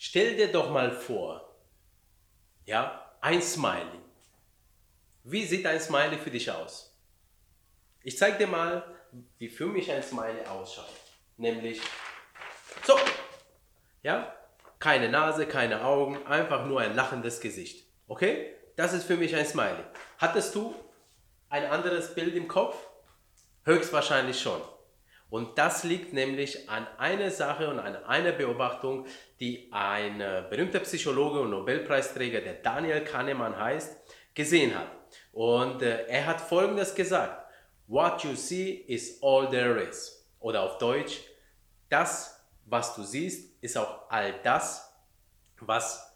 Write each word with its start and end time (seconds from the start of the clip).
Stell 0.00 0.36
dir 0.36 0.52
doch 0.52 0.70
mal 0.70 0.92
vor, 0.92 1.56
ja, 2.64 3.12
ein 3.20 3.42
Smiley. 3.42 4.00
Wie 5.24 5.44
sieht 5.44 5.66
ein 5.66 5.80
Smiley 5.80 6.18
für 6.18 6.30
dich 6.30 6.48
aus? 6.50 6.96
Ich 8.04 8.16
zeige 8.16 8.38
dir 8.38 8.46
mal, 8.46 8.84
wie 9.38 9.48
für 9.48 9.66
mich 9.66 9.90
ein 9.90 10.02
Smiley 10.02 10.46
ausschaut. 10.46 10.94
Nämlich 11.36 11.80
so. 12.84 12.96
Ja? 14.02 14.34
Keine 14.78 15.08
Nase, 15.08 15.46
keine 15.46 15.84
Augen, 15.84 16.24
einfach 16.28 16.64
nur 16.64 16.80
ein 16.80 16.94
lachendes 16.94 17.40
Gesicht. 17.40 17.84
Okay? 18.06 18.54
Das 18.76 18.92
ist 18.92 19.04
für 19.04 19.16
mich 19.16 19.34
ein 19.34 19.46
Smiley. 19.46 19.82
Hattest 20.18 20.54
du 20.54 20.76
ein 21.48 21.64
anderes 21.66 22.14
Bild 22.14 22.36
im 22.36 22.46
Kopf? 22.46 22.76
Höchstwahrscheinlich 23.64 24.40
schon. 24.40 24.62
Und 25.30 25.58
das 25.58 25.84
liegt 25.84 26.12
nämlich 26.14 26.70
an 26.70 26.86
einer 26.96 27.30
Sache 27.30 27.68
und 27.68 27.78
an 27.78 27.96
einer 28.04 28.32
Beobachtung, 28.32 29.06
die 29.40 29.68
ein 29.72 30.18
berühmter 30.48 30.80
Psychologe 30.80 31.40
und 31.40 31.50
Nobelpreisträger, 31.50 32.40
der 32.40 32.54
Daniel 32.54 33.02
Kahnemann 33.02 33.58
heißt, 33.58 33.96
gesehen 34.34 34.74
hat. 34.74 34.90
Und 35.32 35.82
äh, 35.82 36.06
er 36.06 36.26
hat 36.26 36.40
Folgendes 36.40 36.94
gesagt. 36.94 37.46
What 37.86 38.22
you 38.22 38.34
see 38.34 38.70
is 38.86 39.22
all 39.22 39.48
there 39.48 39.80
is. 39.82 40.26
Oder 40.40 40.62
auf 40.62 40.78
Deutsch, 40.78 41.20
das, 41.88 42.38
was 42.66 42.94
du 42.94 43.02
siehst, 43.02 43.62
ist 43.62 43.76
auch 43.76 44.10
all 44.10 44.34
das, 44.42 44.92
was 45.60 46.14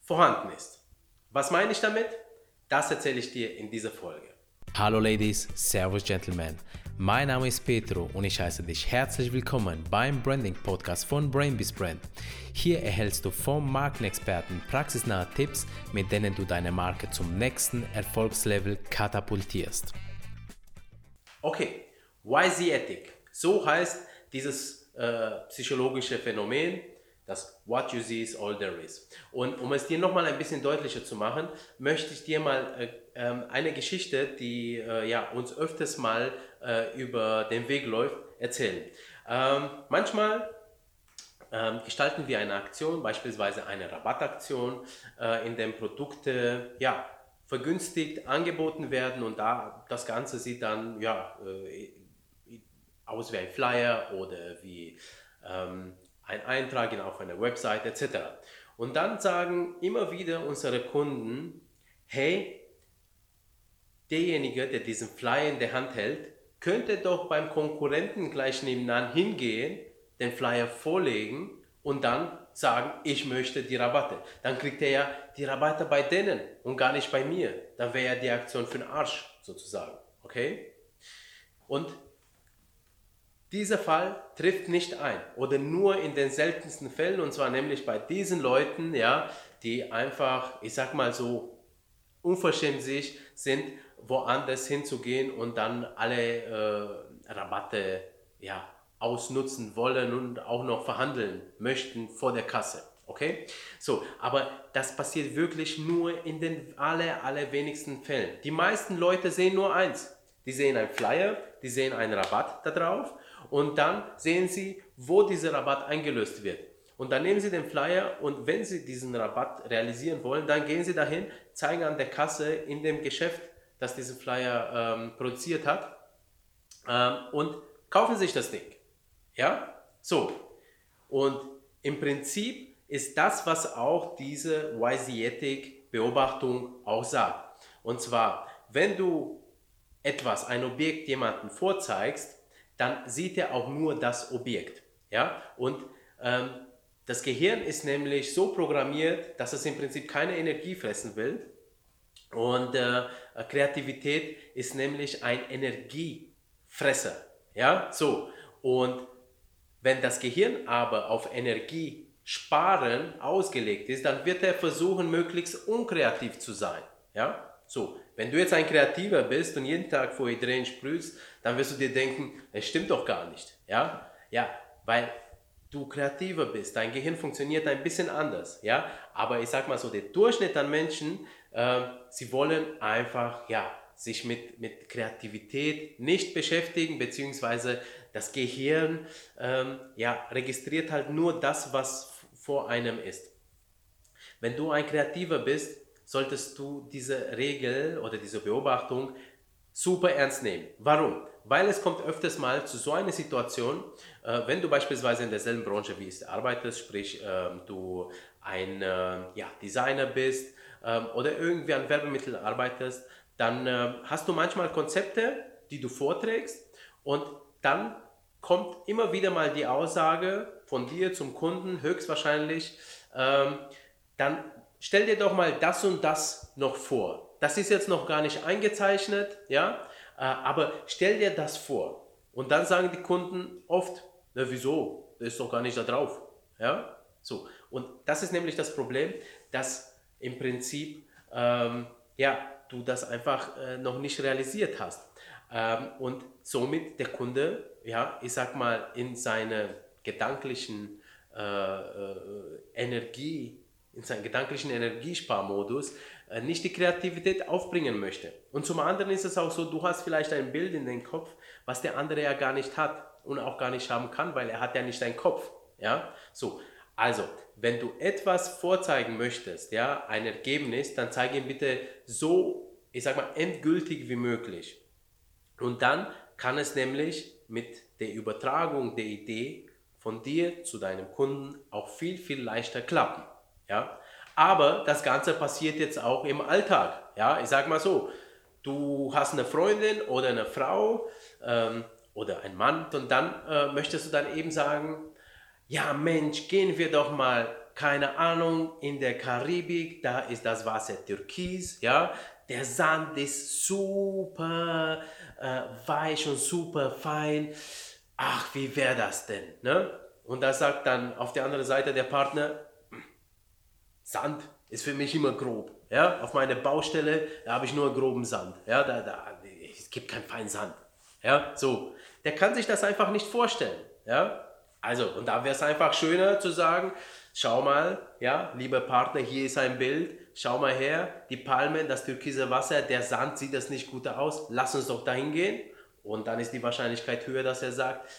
vorhanden 0.00 0.52
ist. 0.52 0.84
Was 1.30 1.50
meine 1.50 1.72
ich 1.72 1.80
damit? 1.80 2.08
Das 2.68 2.90
erzähle 2.90 3.20
ich 3.20 3.32
dir 3.32 3.56
in 3.56 3.70
dieser 3.70 3.90
Folge. 3.90 4.26
Hallo 4.76 4.98
Ladies, 4.98 5.48
Servus 5.54 6.04
Gentlemen. 6.04 6.58
Mein 6.96 7.26
Name 7.26 7.48
ist 7.48 7.66
Petro 7.66 8.08
und 8.12 8.22
ich 8.22 8.40
heiße 8.40 8.62
dich 8.62 8.92
herzlich 8.92 9.32
willkommen 9.32 9.82
beim 9.90 10.22
Branding 10.22 10.54
Podcast 10.54 11.04
von 11.06 11.28
Brainbees 11.28 11.72
Brand. 11.72 12.00
Hier 12.52 12.84
erhältst 12.84 13.24
du 13.24 13.32
vom 13.32 13.70
Markenexperten 13.72 14.62
praxisnahe 14.70 15.26
Tipps, 15.34 15.66
mit 15.92 16.12
denen 16.12 16.36
du 16.36 16.44
deine 16.44 16.70
Marke 16.70 17.10
zum 17.10 17.36
nächsten 17.36 17.84
Erfolgslevel 17.94 18.76
katapultierst. 18.90 19.92
Okay, 21.42 21.86
YZ-Ethik. 22.22 23.12
So 23.32 23.66
heißt 23.66 24.06
dieses 24.32 24.92
äh, 24.94 25.30
psychologische 25.48 26.18
Phänomen, 26.18 26.80
das 27.26 27.60
What 27.64 27.92
you 27.92 28.00
see 28.00 28.22
is 28.22 28.36
all 28.36 28.56
there 28.56 28.76
is. 28.80 29.08
Und 29.32 29.58
um 29.60 29.72
es 29.72 29.86
dir 29.86 29.98
nochmal 29.98 30.26
ein 30.26 30.36
bisschen 30.36 30.62
deutlicher 30.62 31.04
zu 31.04 31.16
machen, 31.16 31.48
möchte 31.78 32.12
ich 32.12 32.24
dir 32.24 32.40
mal 32.40 32.74
äh, 33.14 33.20
äh, 33.20 33.48
eine 33.48 33.72
Geschichte, 33.72 34.26
die 34.26 34.78
äh, 34.78 35.08
ja, 35.08 35.30
uns 35.30 35.56
öfters 35.56 35.96
mal 35.96 36.32
äh, 36.62 36.94
über 37.00 37.44
den 37.44 37.68
Weg 37.68 37.86
läuft, 37.86 38.16
erzählen. 38.38 38.84
Ähm, 39.26 39.70
manchmal 39.88 40.50
ähm, 41.50 41.80
gestalten 41.84 42.28
wir 42.28 42.38
eine 42.40 42.54
Aktion, 42.54 43.02
beispielsweise 43.02 43.66
eine 43.66 43.90
Rabattaktion, 43.90 44.86
äh, 45.18 45.46
in 45.46 45.56
dem 45.56 45.74
Produkte 45.76 46.76
ja, 46.78 47.08
vergünstigt 47.46 48.26
angeboten 48.26 48.90
werden 48.90 49.22
und 49.22 49.38
da 49.38 49.86
das 49.88 50.06
Ganze 50.06 50.38
sieht 50.38 50.62
dann 50.62 51.00
ja, 51.00 51.38
aus 53.04 53.32
wie 53.32 53.36
ein 53.36 53.50
Flyer 53.50 54.12
oder 54.14 54.62
wie 54.62 54.98
ähm, 55.46 55.94
ein 56.26 56.44
Eintrag 56.44 56.98
auf 57.00 57.20
einer 57.20 57.40
Website 57.40 57.86
etc. 57.86 58.18
Und 58.76 58.96
dann 58.96 59.20
sagen 59.20 59.76
immer 59.80 60.10
wieder 60.10 60.46
unsere 60.46 60.80
Kunden, 60.80 61.60
hey, 62.06 62.60
derjenige, 64.10 64.66
der 64.68 64.80
diesen 64.80 65.08
Flyer 65.08 65.50
in 65.50 65.58
der 65.58 65.72
Hand 65.72 65.94
hält, 65.94 66.32
könnte 66.60 66.98
doch 66.98 67.28
beim 67.28 67.50
Konkurrenten 67.50 68.30
gleich 68.30 68.62
nebenan 68.62 69.12
hingehen, 69.12 69.80
den 70.18 70.32
Flyer 70.32 70.66
vorlegen 70.66 71.50
und 71.82 72.04
dann 72.04 72.38
sagen, 72.52 72.92
ich 73.04 73.26
möchte 73.26 73.62
die 73.62 73.76
Rabatte. 73.76 74.18
Dann 74.42 74.58
kriegt 74.58 74.80
er 74.80 74.90
ja 74.90 75.10
die 75.36 75.44
Rabatte 75.44 75.84
bei 75.84 76.02
denen 76.02 76.40
und 76.62 76.76
gar 76.76 76.92
nicht 76.92 77.10
bei 77.10 77.24
mir. 77.24 77.52
Dann 77.76 77.92
wäre 77.92 78.14
ja 78.14 78.20
die 78.20 78.30
Aktion 78.30 78.66
für 78.66 78.78
den 78.78 78.88
Arsch 78.88 79.28
sozusagen. 79.42 79.98
Okay? 80.22 80.72
Und 81.66 81.92
dieser 83.54 83.78
Fall 83.78 84.20
trifft 84.34 84.68
nicht 84.68 85.00
ein 85.00 85.20
oder 85.36 85.58
nur 85.58 86.00
in 86.00 86.14
den 86.14 86.28
seltensten 86.28 86.90
Fällen 86.90 87.20
und 87.20 87.32
zwar 87.32 87.50
nämlich 87.50 87.86
bei 87.86 87.98
diesen 87.98 88.40
Leuten, 88.40 88.94
ja, 88.94 89.30
die 89.62 89.92
einfach, 89.92 90.60
ich 90.60 90.74
sag 90.74 90.92
mal 90.92 91.14
so, 91.14 91.56
unverschämt 92.20 92.82
sich 92.82 93.16
sind, 93.34 93.64
woanders 94.02 94.66
hinzugehen 94.66 95.30
und 95.30 95.56
dann 95.56 95.84
alle 95.84 96.42
äh, 96.42 97.32
Rabatte 97.32 98.02
ja, 98.40 98.66
ausnutzen 98.98 99.76
wollen 99.76 100.12
und 100.12 100.40
auch 100.40 100.64
noch 100.64 100.84
verhandeln 100.84 101.40
möchten 101.58 102.08
vor 102.08 102.32
der 102.32 102.42
Kasse. 102.42 102.82
Okay? 103.06 103.46
So, 103.78 104.02
aber 104.18 104.50
das 104.72 104.96
passiert 104.96 105.36
wirklich 105.36 105.78
nur 105.78 106.26
in 106.26 106.40
den 106.40 106.76
aller, 106.76 107.22
allerwenigsten 107.22 108.02
Fällen. 108.02 108.36
Die 108.42 108.50
meisten 108.50 108.98
Leute 108.98 109.30
sehen 109.30 109.54
nur 109.54 109.74
eins. 109.74 110.16
Die 110.44 110.52
sehen 110.52 110.76
einen 110.76 110.90
Flyer, 110.90 111.36
die 111.62 111.68
sehen 111.68 111.92
einen 111.92 112.14
Rabatt 112.14 112.66
da 112.66 112.70
drauf 112.70 113.14
und 113.50 113.76
dann 113.78 114.04
sehen 114.16 114.48
Sie, 114.48 114.82
wo 114.96 115.22
dieser 115.22 115.52
Rabatt 115.52 115.88
eingelöst 115.88 116.42
wird. 116.42 116.60
Und 116.96 117.10
dann 117.10 117.22
nehmen 117.22 117.40
Sie 117.40 117.50
den 117.50 117.64
Flyer 117.64 118.18
und 118.20 118.46
wenn 118.46 118.64
Sie 118.64 118.84
diesen 118.84 119.14
Rabatt 119.14 119.68
realisieren 119.68 120.22
wollen, 120.22 120.46
dann 120.46 120.66
gehen 120.66 120.84
Sie 120.84 120.94
dahin, 120.94 121.26
zeigen 121.52 121.82
an 121.82 121.98
der 121.98 122.10
Kasse 122.10 122.54
in 122.54 122.82
dem 122.82 123.02
Geschäft, 123.02 123.40
das 123.78 123.96
diesen 123.96 124.16
Flyer 124.16 124.96
ähm, 124.96 125.12
produziert 125.16 125.66
hat 125.66 125.96
ähm, 126.88 127.16
und 127.32 127.56
kaufen 127.90 128.16
sich 128.16 128.32
das 128.32 128.50
Ding. 128.50 128.62
Ja? 129.34 129.74
So. 130.00 130.32
Und 131.08 131.40
im 131.82 131.98
Prinzip 131.98 132.76
ist 132.88 133.18
das, 133.18 133.44
was 133.46 133.74
auch 133.74 134.16
diese 134.16 134.78
YZ-Ethik 134.80 135.90
Beobachtung 135.90 136.76
auch 136.84 137.04
sagt. 137.04 137.66
Und 137.82 138.00
zwar, 138.00 138.48
wenn 138.70 138.96
du 138.96 139.40
etwas, 140.02 140.46
ein 140.46 140.64
Objekt 140.64 141.08
jemandem 141.08 141.50
vorzeigst, 141.50 142.38
dann 142.76 143.08
sieht 143.08 143.38
er 143.38 143.54
auch 143.54 143.68
nur 143.68 143.98
das 143.98 144.32
Objekt. 144.32 144.82
Ja? 145.10 145.42
Und 145.56 145.84
ähm, 146.20 146.50
das 147.06 147.22
Gehirn 147.22 147.62
ist 147.62 147.84
nämlich 147.84 148.34
so 148.34 148.48
programmiert, 148.48 149.38
dass 149.38 149.52
es 149.52 149.66
im 149.66 149.76
Prinzip 149.76 150.08
keine 150.08 150.36
Energie 150.36 150.74
fressen 150.74 151.16
will. 151.16 151.50
Und 152.32 152.74
äh, 152.74 153.02
Kreativität 153.48 154.38
ist 154.54 154.74
nämlich 154.74 155.22
ein 155.22 155.50
Energiefresser. 155.50 157.14
Ja, 157.54 157.90
so. 157.92 158.30
Und 158.62 159.06
wenn 159.82 160.00
das 160.00 160.18
Gehirn 160.18 160.66
aber 160.66 161.10
auf 161.10 161.28
Energie 161.32 162.10
sparen 162.24 163.20
ausgelegt 163.20 163.90
ist, 163.90 164.04
dann 164.06 164.24
wird 164.24 164.42
er 164.42 164.54
versuchen, 164.54 165.10
möglichst 165.10 165.68
unkreativ 165.68 166.38
zu 166.38 166.52
sein. 166.52 166.82
Ja, 167.12 167.54
so. 167.66 168.00
Wenn 168.16 168.30
du 168.30 168.38
jetzt 168.38 168.52
ein 168.52 168.66
Kreativer 168.66 169.22
bist 169.22 169.56
und 169.56 169.64
jeden 169.64 169.88
Tag 169.88 170.12
vor 170.12 170.28
Ideen 170.28 170.64
sprühst, 170.64 171.18
dann 171.42 171.58
wirst 171.58 171.72
du 171.72 171.76
dir 171.76 171.92
denken, 171.92 172.42
es 172.52 172.68
stimmt 172.68 172.90
doch 172.90 173.04
gar 173.04 173.28
nicht. 173.30 173.54
Ja, 173.66 174.10
ja, 174.30 174.48
weil 174.84 175.10
du 175.70 175.86
kreativer 175.86 176.46
bist, 176.46 176.76
dein 176.76 176.92
Gehirn 176.92 177.16
funktioniert 177.16 177.66
ein 177.66 177.82
bisschen 177.82 178.08
anders. 178.08 178.60
Ja, 178.62 178.90
aber 179.12 179.40
ich 179.40 179.48
sag 179.48 179.66
mal 179.68 179.78
so, 179.78 179.90
der 179.90 180.02
Durchschnitt 180.02 180.56
an 180.56 180.70
Menschen, 180.70 181.26
äh, 181.50 181.82
sie 182.10 182.30
wollen 182.32 182.80
einfach, 182.80 183.48
ja, 183.48 183.76
sich 183.96 184.24
mit, 184.24 184.58
mit 184.58 184.88
Kreativität 184.88 186.00
nicht 186.00 186.34
beschäftigen, 186.34 186.98
beziehungsweise 186.98 187.80
das 188.12 188.32
Gehirn 188.32 189.06
ähm, 189.38 189.78
ja, 189.96 190.26
registriert 190.30 190.90
halt 190.90 191.10
nur 191.10 191.40
das, 191.40 191.72
was 191.72 192.12
vor 192.34 192.68
einem 192.68 192.98
ist. 192.98 193.32
Wenn 194.40 194.56
du 194.56 194.70
ein 194.70 194.86
Kreativer 194.86 195.38
bist, 195.38 195.83
solltest 196.04 196.58
du 196.58 196.88
diese 196.92 197.36
Regel 197.36 197.98
oder 197.98 198.18
diese 198.18 198.40
Beobachtung 198.40 199.14
super 199.72 200.10
ernst 200.10 200.42
nehmen. 200.42 200.68
Warum? 200.78 201.26
Weil 201.44 201.68
es 201.68 201.82
kommt 201.82 202.02
öfters 202.06 202.38
mal 202.38 202.66
zu 202.66 202.78
so 202.78 202.92
einer 202.92 203.12
Situation, 203.12 203.84
äh, 204.22 204.40
wenn 204.46 204.62
du 204.62 204.68
beispielsweise 204.68 205.24
in 205.24 205.30
derselben 205.30 205.64
Branche 205.64 205.98
wie 205.98 206.08
ich 206.08 206.26
arbeitest, 206.26 206.78
sprich 206.78 207.22
äh, 207.22 207.50
du 207.66 208.10
ein 208.40 208.80
äh, 208.80 208.86
ja, 209.34 209.50
Designer 209.60 210.06
bist 210.06 210.54
ähm, 210.82 211.06
oder 211.14 211.36
irgendwie 211.36 211.74
an 211.74 211.88
Werbemitteln 211.88 212.36
arbeitest, 212.36 213.04
dann 213.36 213.66
äh, 213.66 213.94
hast 214.04 214.28
du 214.28 214.32
manchmal 214.32 214.70
Konzepte, 214.70 215.44
die 215.70 215.80
du 215.80 215.88
vorträgst 215.88 216.64
und 217.02 217.24
dann 217.60 217.96
kommt 218.40 218.88
immer 218.88 219.12
wieder 219.12 219.30
mal 219.30 219.52
die 219.52 219.66
Aussage 219.66 220.60
von 220.66 220.86
dir 220.86 221.14
zum 221.14 221.34
Kunden, 221.34 221.82
höchstwahrscheinlich, 221.82 222.78
ähm, 223.14 223.58
dann 224.18 224.44
stell 224.84 225.06
dir 225.06 225.16
doch 225.16 225.32
mal 225.32 225.56
das 225.58 225.82
und 225.82 226.04
das 226.04 226.52
noch 226.56 226.76
vor. 226.76 227.36
Das 227.40 227.56
ist 227.56 227.70
jetzt 227.70 227.88
noch 227.88 228.06
gar 228.06 228.20
nicht 228.20 228.44
eingezeichnet, 228.44 229.38
ja, 229.48 229.80
äh, 230.18 230.22
aber 230.24 230.72
stell 230.86 231.18
dir 231.18 231.30
das 231.30 231.56
vor. 231.56 232.06
Und 232.34 232.50
dann 232.50 232.66
sagen 232.66 232.90
die 232.92 233.00
Kunden 233.00 233.62
oft, 233.66 234.04
na 234.34 234.44
wieso, 234.50 235.16
das 235.18 235.28
ist 235.28 235.40
doch 235.40 235.50
gar 235.50 235.62
nicht 235.62 235.74
da 235.78 235.84
drauf, 235.84 236.20
ja, 236.58 236.98
so. 237.22 237.48
Und 237.70 237.86
das 238.04 238.22
ist 238.22 238.32
nämlich 238.34 238.56
das 238.56 238.74
Problem, 238.74 239.14
dass 239.50 239.96
im 240.20 240.38
Prinzip, 240.38 241.08
ähm, 241.32 241.86
ja, 242.18 242.38
du 242.68 242.82
das 242.82 243.08
einfach 243.08 243.56
äh, 243.56 243.78
noch 243.78 243.98
nicht 243.98 244.22
realisiert 244.22 244.78
hast. 244.78 245.08
Ähm, 245.50 245.92
und 245.98 246.26
somit 246.42 246.98
der 247.00 247.08
Kunde, 247.08 247.70
ja, 247.84 248.18
ich 248.20 248.34
sag 248.34 248.54
mal, 248.54 248.88
in 248.94 249.16
seine 249.16 249.76
gedanklichen 250.02 251.00
äh, 251.34 251.40
äh, 251.40 252.16
Energie, 252.74 253.63
in 253.96 254.02
seinem 254.02 254.22
gedanklichen 254.22 254.70
Energiesparmodus, 254.70 255.96
äh, 256.30 256.40
nicht 256.40 256.64
die 256.64 256.72
Kreativität 256.72 257.48
aufbringen 257.48 257.98
möchte. 257.98 258.32
Und 258.52 258.66
zum 258.66 258.80
anderen 258.80 259.10
ist 259.10 259.24
es 259.24 259.38
auch 259.38 259.50
so, 259.50 259.64
du 259.64 259.82
hast 259.82 260.02
vielleicht 260.02 260.32
ein 260.32 260.52
Bild 260.52 260.74
in 260.74 260.86
den 260.86 261.04
Kopf, 261.04 261.30
was 261.64 261.82
der 261.82 261.96
andere 261.96 262.22
ja 262.22 262.32
gar 262.32 262.52
nicht 262.52 262.76
hat 262.76 263.06
und 263.24 263.38
auch 263.38 263.58
gar 263.58 263.70
nicht 263.70 263.90
haben 263.90 264.10
kann, 264.10 264.34
weil 264.34 264.50
er 264.50 264.60
hat 264.60 264.74
ja 264.74 264.82
nicht 264.82 265.00
deinen 265.00 265.16
Kopf. 265.16 265.50
Ja, 265.78 266.12
so. 266.32 266.60
Also, 266.96 267.24
wenn 267.56 267.80
du 267.80 267.92
etwas 267.98 268.60
vorzeigen 268.60 269.16
möchtest, 269.16 269.72
ja, 269.72 270.06
ein 270.06 270.26
Ergebnis, 270.26 270.94
dann 270.94 271.10
zeige 271.10 271.38
ihn 271.38 271.48
bitte 271.48 271.80
so, 272.04 272.78
ich 272.92 273.02
sag 273.02 273.16
mal, 273.16 273.30
endgültig 273.34 274.08
wie 274.08 274.16
möglich. 274.16 274.80
Und 275.58 275.82
dann 275.82 276.06
kann 276.36 276.58
es 276.58 276.74
nämlich 276.74 277.32
mit 277.48 278.00
der 278.00 278.12
Übertragung 278.12 278.96
der 278.96 279.04
Idee 279.04 279.68
von 279.98 280.22
dir 280.22 280.64
zu 280.64 280.78
deinem 280.78 281.10
Kunden 281.12 281.58
auch 281.70 281.88
viel, 281.88 282.18
viel 282.18 282.42
leichter 282.42 282.82
klappen. 282.82 283.22
Ja? 283.68 283.98
Aber 284.36 284.82
das 284.86 285.02
Ganze 285.02 285.34
passiert 285.34 285.76
jetzt 285.76 286.02
auch 286.02 286.24
im 286.24 286.40
Alltag. 286.40 287.02
Ja? 287.16 287.40
Ich 287.40 287.48
sage 287.48 287.68
mal 287.68 287.80
so, 287.80 288.10
du 288.62 289.12
hast 289.14 289.32
eine 289.32 289.44
Freundin 289.44 290.02
oder 290.02 290.28
eine 290.28 290.44
Frau 290.44 291.08
ähm, 291.44 291.84
oder 292.14 292.42
ein 292.42 292.56
Mann 292.56 292.86
und 292.92 293.10
dann 293.10 293.34
äh, 293.48 293.66
möchtest 293.72 294.06
du 294.06 294.10
dann 294.10 294.36
eben 294.36 294.50
sagen, 294.50 294.98
ja 295.66 295.92
Mensch, 295.92 296.48
gehen 296.48 296.78
wir 296.78 296.90
doch 296.90 297.10
mal, 297.10 297.48
keine 297.74 298.16
Ahnung, 298.18 298.72
in 298.80 299.00
der 299.00 299.18
Karibik, 299.18 300.02
da 300.02 300.20
ist 300.20 300.46
das 300.46 300.64
Wasser 300.64 301.04
türkis, 301.04 301.80
ja, 301.80 302.12
der 302.48 302.64
Sand 302.64 303.18
ist 303.18 303.66
super 303.66 305.02
äh, 305.40 305.62
weich 305.86 306.28
und 306.28 306.38
super 306.38 306.92
fein 306.92 307.52
ach, 308.16 308.54
wie 308.54 308.74
wäre 308.76 308.96
das 308.96 309.26
denn? 309.26 309.44
Ne? 309.62 309.90
Und 310.24 310.40
da 310.40 310.52
sagt 310.52 310.86
dann 310.86 311.16
auf 311.16 311.32
der 311.32 311.44
anderen 311.44 311.64
Seite 311.64 311.92
der 311.92 312.04
Partner, 312.04 312.63
Sand 314.04 314.42
ist 314.68 314.84
für 314.84 314.94
mich 314.94 315.14
immer 315.14 315.32
grob. 315.32 315.72
Ja? 315.90 316.20
Auf 316.20 316.34
meiner 316.34 316.54
Baustelle 316.54 317.26
habe 317.46 317.66
ich 317.66 317.74
nur 317.74 317.92
groben 317.92 318.24
Sand. 318.24 318.54
Ja? 318.66 318.84
Da, 318.84 319.00
da, 319.00 319.40
es 319.76 319.90
gibt 319.90 320.08
keinen 320.08 320.24
feinen 320.24 320.48
Sand. 320.48 320.74
Ja? 321.22 321.52
So. 321.56 321.94
Der 322.24 322.34
kann 322.34 322.54
sich 322.54 322.66
das 322.66 322.84
einfach 322.84 323.10
nicht 323.10 323.26
vorstellen. 323.26 323.80
Ja? 324.06 324.44
Also, 324.80 325.08
und 325.12 325.26
da 325.26 325.42
wäre 325.42 325.54
es 325.54 325.62
einfach 325.62 325.94
schöner 325.94 326.38
zu 326.38 326.50
sagen, 326.50 326.92
schau 327.32 327.62
mal, 327.62 327.98
ja, 328.20 328.52
lieber 328.54 328.80
Partner, 328.82 329.22
hier 329.22 329.46
ist 329.46 329.56
ein 329.56 329.78
Bild, 329.78 330.18
schau 330.34 330.58
mal 330.58 330.74
her, 330.74 331.24
die 331.30 331.38
Palmen, 331.38 331.88
das 331.88 332.04
türkise 332.04 332.50
Wasser, 332.50 332.82
der 332.82 333.02
Sand 333.02 333.38
sieht 333.38 333.54
das 333.54 333.70
nicht 333.70 333.90
gut 333.90 334.06
aus, 334.06 334.48
lass 334.50 334.74
uns 334.74 334.88
doch 334.88 335.02
dahin 335.02 335.32
gehen 335.32 335.62
und 336.02 336.26
dann 336.26 336.38
ist 336.38 336.52
die 336.52 336.62
Wahrscheinlichkeit 336.62 337.26
höher, 337.26 337.42
dass 337.42 337.62
er 337.62 337.72
sagt, 337.72 338.10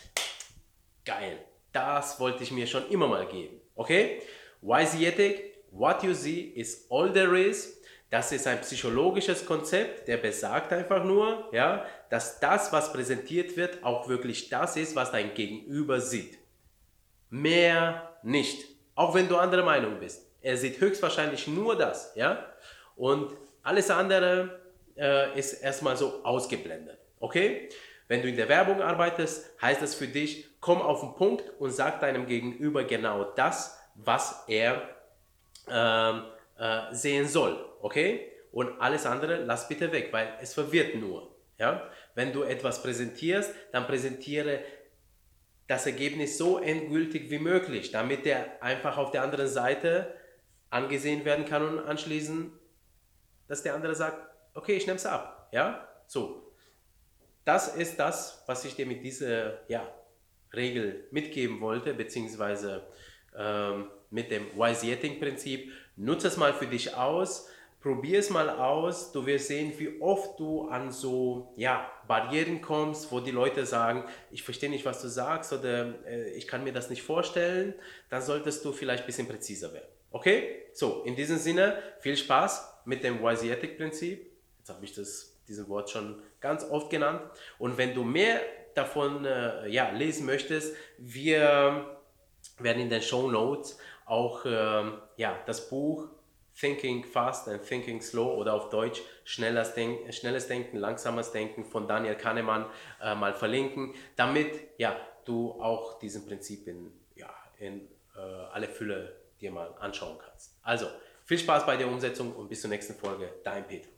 geil, 1.06 1.38
das 1.72 2.20
wollte 2.20 2.42
ich 2.42 2.52
mir 2.52 2.66
schon 2.66 2.90
immer 2.90 3.08
mal 3.08 3.28
geben. 3.28 3.62
Okay? 3.76 4.24
Wysiatic, 4.62 5.55
what 5.76 6.04
you 6.04 6.14
see 6.14 6.54
is 6.56 6.86
all 6.90 7.12
there 7.12 7.38
is. 7.38 7.82
Das 8.10 8.32
ist 8.32 8.48
ein 8.48 8.62
psychologisches 8.62 9.46
Konzept, 9.46 10.08
der 10.08 10.18
besagt 10.18 10.72
einfach 10.72 11.04
nur, 11.04 11.50
ja, 11.52 11.86
dass 12.10 12.40
das, 12.40 12.72
was 12.72 12.94
präsentiert 12.94 13.58
wird, 13.58 13.84
auch 13.84 14.08
wirklich 14.08 14.50
das 14.50 14.78
ist, 14.78 14.96
was 14.96 15.12
dein 15.12 15.34
Gegenüber 15.34 16.00
sieht. 16.00 16.38
Mehr 17.30 18.16
nicht. 18.24 18.66
Auch 18.94 19.14
wenn 19.16 19.28
du 19.28 19.38
anderer 19.38 19.64
Meinung 19.64 20.00
bist. 20.00 20.22
Er 20.42 20.56
sieht 20.56 20.80
höchstwahrscheinlich 20.80 21.48
nur 21.48 21.76
das, 21.76 22.14
ja. 22.16 22.46
Und 22.96 23.36
alles 23.64 23.90
andere 23.90 24.62
äh, 24.96 25.38
ist 25.38 25.54
erstmal 25.54 25.98
so 25.98 26.24
ausgeblendet. 26.24 27.00
Okay? 27.20 27.70
Wenn 28.08 28.22
du 28.22 28.30
in 28.30 28.38
der 28.38 28.48
Werbung 28.48 28.82
arbeitest, 28.82 29.60
heißt 29.62 29.82
das 29.82 29.96
für 29.96 30.08
dich, 30.08 30.48
komm 30.62 30.82
auf 30.82 31.02
den 31.02 31.16
Punkt 31.16 31.52
und 31.60 31.72
sag 31.72 32.00
deinem 32.00 32.28
Gegenüber 32.28 32.84
genau 32.84 33.24
das, 33.24 33.80
was 33.96 34.44
er 34.48 34.95
ähm, 35.70 36.24
äh, 36.58 36.94
sehen 36.94 37.28
soll. 37.28 37.66
Okay? 37.82 38.32
Und 38.52 38.80
alles 38.80 39.06
andere 39.06 39.44
lass 39.44 39.68
bitte 39.68 39.92
weg, 39.92 40.10
weil 40.12 40.38
es 40.42 40.54
verwirrt 40.54 40.96
nur. 40.96 41.36
Ja? 41.58 41.90
Wenn 42.14 42.32
du 42.32 42.44
etwas 42.44 42.82
präsentierst, 42.82 43.54
dann 43.72 43.86
präsentiere 43.86 44.62
das 45.68 45.86
Ergebnis 45.86 46.38
so 46.38 46.60
endgültig 46.60 47.30
wie 47.30 47.40
möglich, 47.40 47.92
damit 47.92 48.26
der 48.26 48.62
einfach 48.62 48.98
auf 48.98 49.12
der 49.12 49.24
anderen 49.24 49.48
Seite 49.48 50.14
angesehen 50.70 51.26
werden 51.26 51.46
kann 51.46 51.68
und 51.68 51.80
anschließend, 51.80 52.52
dass 53.48 53.64
der 53.64 53.76
andere 53.76 53.96
sagt, 53.96 54.18
okay, 54.54 54.76
ich 54.76 54.86
nehme 54.86 54.98
es 54.98 55.06
ab. 55.06 55.50
Ja? 55.52 55.88
So, 56.08 56.54
das 57.44 57.76
ist 57.76 58.00
das, 58.00 58.44
was 58.48 58.66
ich 58.66 58.76
dir 58.76 58.86
mit 58.86 59.04
dieser 59.04 59.70
ja, 59.70 59.88
Regel 60.54 61.08
mitgeben 61.12 61.62
wollte, 61.62 61.94
beziehungsweise 61.94 62.88
ähm, 63.38 63.90
mit 64.16 64.32
dem 64.32 64.48
Wise-Yetting-Prinzip. 64.56 65.72
Nutze 65.98 66.30
es 66.30 66.38
mal 66.38 66.54
für 66.54 66.66
dich 66.66 66.96
aus, 66.96 67.50
probier 67.82 68.20
es 68.20 68.30
mal 68.30 68.50
aus. 68.50 69.12
Du 69.12 69.26
wirst 69.26 69.48
sehen, 69.48 69.74
wie 69.78 70.02
oft 70.02 70.40
du 70.40 70.70
an 70.70 70.90
so 70.92 71.54
ja, 71.58 71.92
Barrieren 72.08 72.62
kommst, 72.62 73.12
wo 73.12 73.20
die 73.20 73.32
Leute 73.32 73.66
sagen, 73.66 74.06
ich 74.32 74.42
verstehe 74.42 74.70
nicht, 74.70 74.86
was 74.86 75.02
du 75.02 75.10
sagst 75.10 75.52
oder 75.54 75.94
äh, 76.08 76.32
ich 76.32 76.48
kann 76.48 76.64
mir 76.64 76.74
das 76.74 76.90
nicht 76.90 77.04
vorstellen. 77.04 77.76
Dann 78.10 78.22
solltest 78.22 78.64
du 78.64 78.72
vielleicht 78.72 79.04
ein 79.04 79.06
bisschen 79.06 79.28
präziser 79.28 79.74
werden. 79.74 79.90
Okay? 80.12 80.64
So, 80.74 81.04
in 81.04 81.16
diesem 81.16 81.38
Sinne, 81.38 81.78
viel 82.00 82.16
Spaß 82.16 82.84
mit 82.86 83.04
dem 83.04 83.22
Wise-Yetting-Prinzip. 83.22 84.26
Jetzt 84.58 84.70
habe 84.70 84.84
ich 84.86 84.94
das 84.94 85.38
diesen 85.48 85.68
Wort 85.68 85.90
schon 85.90 86.24
ganz 86.40 86.64
oft 86.64 86.90
genannt. 86.90 87.22
Und 87.60 87.78
wenn 87.78 87.94
du 87.94 88.04
mehr 88.04 88.42
davon 88.76 89.26
äh, 89.26 89.68
ja, 89.68 89.92
lesen 89.92 90.26
möchtest, 90.26 90.76
wir 90.98 91.98
werden 92.60 92.82
in 92.82 92.90
den 92.90 93.02
Show 93.02 93.30
Notes 93.30 93.78
auch 94.06 94.46
äh, 94.46 94.84
ja, 95.18 95.40
das 95.46 95.70
Buch 95.70 96.08
Thinking 96.58 97.04
Fast 97.04 97.48
and 97.50 97.64
Thinking 97.64 98.02
Slow 98.02 98.38
oder 98.38 98.54
auf 98.54 98.70
Deutsch 98.70 99.02
Schnelles, 99.26 99.74
Denk 99.74 100.14
Schnelles 100.14 100.48
Denken, 100.48 100.78
Langsames 100.78 101.32
Denken 101.32 101.66
von 101.66 101.88
Daniel 101.88 102.16
Kahnemann 102.16 102.66
äh, 103.02 103.14
mal 103.14 103.34
verlinken, 103.34 103.94
damit 104.16 104.60
ja, 104.78 104.96
du 105.26 105.52
auch 105.62 106.00
diesen 106.00 106.26
Prinzipien 106.26 106.92
ja, 107.16 107.30
in 107.60 107.88
äh, 108.16 108.20
alle 108.20 108.70
Fülle 108.70 109.16
dir 109.42 109.52
mal 109.52 109.74
anschauen 109.80 110.18
kannst. 110.18 110.58
Also, 110.62 110.88
viel 111.26 111.38
Spaß 111.38 111.66
bei 111.66 111.76
der 111.76 111.88
Umsetzung 111.88 112.34
und 112.34 112.48
bis 112.48 112.62
zur 112.62 112.70
nächsten 112.70 112.94
Folge. 112.94 113.30
Dein 113.44 113.68
Peter. 113.68 113.95